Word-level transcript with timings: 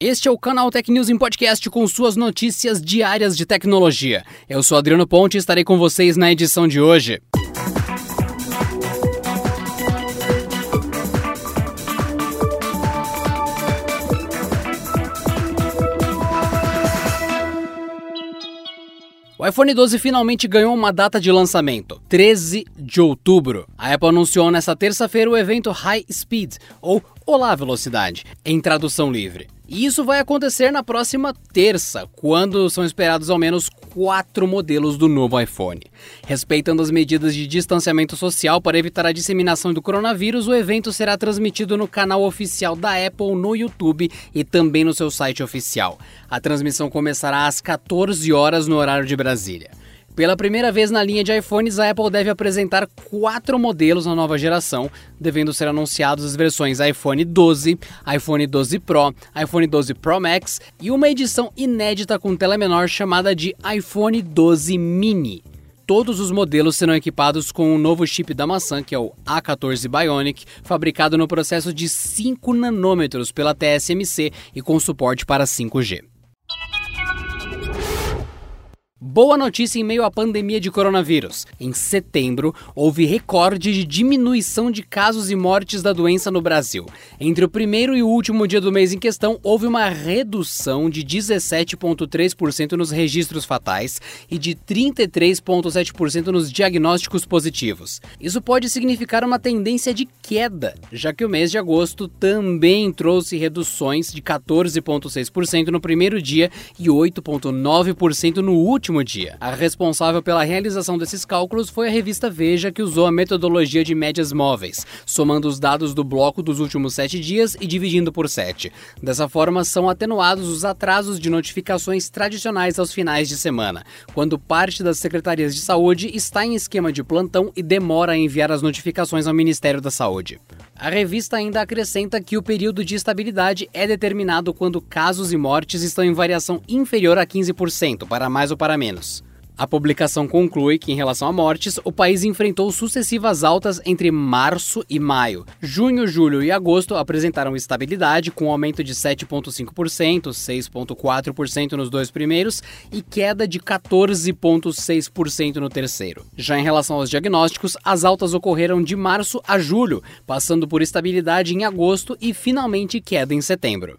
Este 0.00 0.28
é 0.28 0.30
o 0.30 0.38
canal 0.38 0.70
Tech 0.70 0.88
News 0.92 1.08
em 1.08 1.18
podcast 1.18 1.68
com 1.68 1.84
suas 1.88 2.14
notícias 2.14 2.80
diárias 2.80 3.36
de 3.36 3.44
tecnologia. 3.44 4.24
Eu 4.48 4.62
sou 4.62 4.78
Adriano 4.78 5.04
Ponte 5.08 5.34
e 5.34 5.38
estarei 5.38 5.64
com 5.64 5.76
vocês 5.76 6.16
na 6.16 6.30
edição 6.30 6.68
de 6.68 6.80
hoje. 6.80 7.20
O 19.36 19.44
iPhone 19.44 19.74
12 19.74 19.98
finalmente 19.98 20.46
ganhou 20.46 20.72
uma 20.72 20.92
data 20.92 21.20
de 21.20 21.32
lançamento, 21.32 22.00
13 22.08 22.64
de 22.78 23.00
outubro. 23.00 23.66
A 23.76 23.92
Apple 23.94 24.10
anunciou 24.10 24.48
nesta 24.52 24.76
terça-feira 24.76 25.28
o 25.28 25.36
evento 25.36 25.72
High 25.72 26.04
Speed, 26.08 26.54
ou 26.80 27.02
Olá 27.26 27.56
Velocidade, 27.56 28.24
em 28.44 28.60
tradução 28.60 29.10
livre. 29.10 29.57
E 29.68 29.84
isso 29.84 30.02
vai 30.02 30.18
acontecer 30.18 30.70
na 30.70 30.82
próxima 30.82 31.34
terça, 31.52 32.08
quando 32.16 32.70
são 32.70 32.86
esperados 32.86 33.28
ao 33.28 33.36
menos 33.36 33.68
quatro 33.68 34.48
modelos 34.48 34.96
do 34.96 35.08
novo 35.08 35.38
iPhone. 35.38 35.82
Respeitando 36.26 36.80
as 36.80 36.90
medidas 36.90 37.34
de 37.34 37.46
distanciamento 37.46 38.16
social 38.16 38.62
para 38.62 38.78
evitar 38.78 39.04
a 39.04 39.12
disseminação 39.12 39.74
do 39.74 39.82
coronavírus, 39.82 40.48
o 40.48 40.54
evento 40.54 40.90
será 40.90 41.18
transmitido 41.18 41.76
no 41.76 41.86
canal 41.86 42.22
oficial 42.22 42.74
da 42.74 42.94
Apple 43.06 43.34
no 43.34 43.54
YouTube 43.54 44.10
e 44.34 44.42
também 44.42 44.84
no 44.84 44.94
seu 44.94 45.10
site 45.10 45.42
oficial. 45.42 45.98
A 46.30 46.40
transmissão 46.40 46.88
começará 46.88 47.46
às 47.46 47.60
14 47.60 48.32
horas 48.32 48.66
no 48.66 48.76
horário 48.76 49.04
de 49.04 49.16
Brasília. 49.16 49.70
Pela 50.18 50.36
primeira 50.36 50.72
vez 50.72 50.90
na 50.90 51.00
linha 51.00 51.22
de 51.22 51.30
iPhones, 51.32 51.78
a 51.78 51.90
Apple 51.90 52.10
deve 52.10 52.28
apresentar 52.28 52.88
quatro 53.08 53.56
modelos 53.56 54.04
na 54.04 54.16
nova 54.16 54.36
geração, 54.36 54.90
devendo 55.20 55.54
ser 55.54 55.68
anunciados 55.68 56.24
as 56.24 56.34
versões 56.34 56.80
iPhone 56.80 57.24
12, 57.24 57.78
iPhone 58.16 58.44
12 58.44 58.80
Pro, 58.80 59.14
iPhone 59.40 59.68
12 59.68 59.94
Pro 59.94 60.20
Max 60.20 60.60
e 60.82 60.90
uma 60.90 61.08
edição 61.08 61.52
inédita 61.56 62.18
com 62.18 62.34
tela 62.34 62.58
menor 62.58 62.88
chamada 62.88 63.32
de 63.32 63.54
iPhone 63.72 64.20
12 64.20 64.76
Mini. 64.76 65.44
Todos 65.86 66.18
os 66.18 66.32
modelos 66.32 66.74
serão 66.74 66.96
equipados 66.96 67.52
com 67.52 67.70
o 67.70 67.74
um 67.76 67.78
novo 67.78 68.04
chip 68.04 68.34
da 68.34 68.44
maçã, 68.44 68.82
que 68.82 68.96
é 68.96 68.98
o 68.98 69.12
A14 69.24 69.86
Bionic, 69.86 70.46
fabricado 70.64 71.16
no 71.16 71.28
processo 71.28 71.72
de 71.72 71.88
5 71.88 72.54
nanômetros 72.54 73.30
pela 73.30 73.54
TSMC 73.54 74.32
e 74.52 74.60
com 74.60 74.80
suporte 74.80 75.24
para 75.24 75.44
5G. 75.44 76.17
Boa 79.00 79.38
notícia 79.38 79.78
em 79.78 79.84
meio 79.84 80.02
à 80.02 80.10
pandemia 80.10 80.60
de 80.60 80.72
coronavírus. 80.72 81.46
Em 81.60 81.72
setembro, 81.72 82.52
houve 82.74 83.04
recorde 83.04 83.72
de 83.72 83.84
diminuição 83.84 84.72
de 84.72 84.82
casos 84.82 85.30
e 85.30 85.36
mortes 85.36 85.82
da 85.82 85.92
doença 85.92 86.32
no 86.32 86.42
Brasil. 86.42 86.84
Entre 87.20 87.44
o 87.44 87.48
primeiro 87.48 87.96
e 87.96 88.02
o 88.02 88.08
último 88.08 88.44
dia 88.44 88.60
do 88.60 88.72
mês 88.72 88.92
em 88.92 88.98
questão, 88.98 89.38
houve 89.44 89.68
uma 89.68 89.88
redução 89.88 90.90
de 90.90 91.04
17,3% 91.04 92.72
nos 92.72 92.90
registros 92.90 93.44
fatais 93.44 94.00
e 94.28 94.36
de 94.36 94.56
33,7% 94.56 96.26
nos 96.26 96.50
diagnósticos 96.50 97.24
positivos. 97.24 98.00
Isso 98.20 98.42
pode 98.42 98.68
significar 98.68 99.22
uma 99.22 99.38
tendência 99.38 99.94
de 99.94 100.08
queda, 100.20 100.74
já 100.90 101.12
que 101.12 101.24
o 101.24 101.28
mês 101.28 101.52
de 101.52 101.58
agosto 101.58 102.08
também 102.08 102.92
trouxe 102.92 103.36
reduções 103.36 104.12
de 104.12 104.20
14,6% 104.20 105.68
no 105.68 105.80
primeiro 105.80 106.20
dia 106.20 106.50
e 106.76 106.88
8,9% 106.88 108.38
no 108.38 108.54
último 108.54 108.87
último 108.88 109.04
dia. 109.04 109.36
A 109.40 109.50
responsável 109.50 110.22
pela 110.22 110.42
realização 110.42 110.96
desses 110.96 111.24
cálculos 111.24 111.68
foi 111.68 111.88
a 111.88 111.90
revista 111.90 112.30
Veja, 112.30 112.72
que 112.72 112.82
usou 112.82 113.06
a 113.06 113.12
metodologia 113.12 113.84
de 113.84 113.94
médias 113.94 114.32
móveis, 114.32 114.86
somando 115.04 115.46
os 115.46 115.60
dados 115.60 115.92
do 115.92 116.02
bloco 116.02 116.42
dos 116.42 116.58
últimos 116.58 116.94
sete 116.94 117.20
dias 117.20 117.56
e 117.60 117.66
dividindo 117.66 118.10
por 118.10 118.28
sete. 118.28 118.72
Dessa 119.02 119.28
forma, 119.28 119.64
são 119.64 119.88
atenuados 119.88 120.48
os 120.48 120.64
atrasos 120.64 121.20
de 121.20 121.28
notificações 121.28 122.08
tradicionais 122.08 122.78
aos 122.78 122.92
finais 122.92 123.28
de 123.28 123.36
semana, 123.36 123.84
quando 124.14 124.38
parte 124.38 124.82
das 124.82 124.98
secretarias 124.98 125.54
de 125.54 125.60
saúde 125.60 126.10
está 126.14 126.44
em 126.44 126.54
esquema 126.54 126.92
de 126.92 127.04
plantão 127.04 127.52
e 127.54 127.62
demora 127.62 128.12
a 128.12 128.16
enviar 128.16 128.50
as 128.50 128.62
notificações 128.62 129.26
ao 129.26 129.34
Ministério 129.34 129.80
da 129.80 129.90
Saúde. 129.90 130.40
A 130.80 130.90
revista 130.90 131.36
ainda 131.36 131.60
acrescenta 131.60 132.20
que 132.20 132.36
o 132.36 132.42
período 132.42 132.84
de 132.84 132.94
estabilidade 132.94 133.68
é 133.72 133.84
determinado 133.84 134.54
quando 134.54 134.80
casos 134.80 135.32
e 135.32 135.36
mortes 135.36 135.82
estão 135.82 136.04
em 136.04 136.12
variação 136.12 136.62
inferior 136.68 137.18
a 137.18 137.26
15%, 137.26 138.06
para 138.06 138.30
mais 138.30 138.52
ou 138.52 138.56
para 138.56 138.78
menos. 138.78 139.24
A 139.58 139.66
publicação 139.66 140.28
conclui 140.28 140.78
que, 140.78 140.92
em 140.92 140.94
relação 140.94 141.26
a 141.26 141.32
mortes, 141.32 141.80
o 141.82 141.90
país 141.90 142.22
enfrentou 142.22 142.70
sucessivas 142.70 143.42
altas 143.42 143.80
entre 143.84 144.08
março 144.12 144.84
e 144.88 145.00
maio. 145.00 145.44
Junho, 145.60 146.06
julho 146.06 146.40
e 146.44 146.52
agosto 146.52 146.94
apresentaram 146.94 147.56
estabilidade, 147.56 148.30
com 148.30 148.52
aumento 148.52 148.84
de 148.84 148.94
7,5%, 148.94 150.28
6,4% 150.28 151.72
nos 151.72 151.90
dois 151.90 152.08
primeiros 152.08 152.62
e 152.92 153.02
queda 153.02 153.48
de 153.48 153.58
14,6% 153.58 155.56
no 155.56 155.68
terceiro. 155.68 156.24
Já 156.36 156.56
em 156.56 156.62
relação 156.62 156.94
aos 156.94 157.10
diagnósticos, 157.10 157.76
as 157.82 158.04
altas 158.04 158.34
ocorreram 158.34 158.80
de 158.80 158.94
março 158.94 159.42
a 159.44 159.58
julho, 159.58 160.04
passando 160.24 160.68
por 160.68 160.82
estabilidade 160.82 161.52
em 161.52 161.64
agosto 161.64 162.16
e 162.20 162.32
finalmente 162.32 163.00
queda 163.00 163.34
em 163.34 163.40
setembro. 163.40 163.98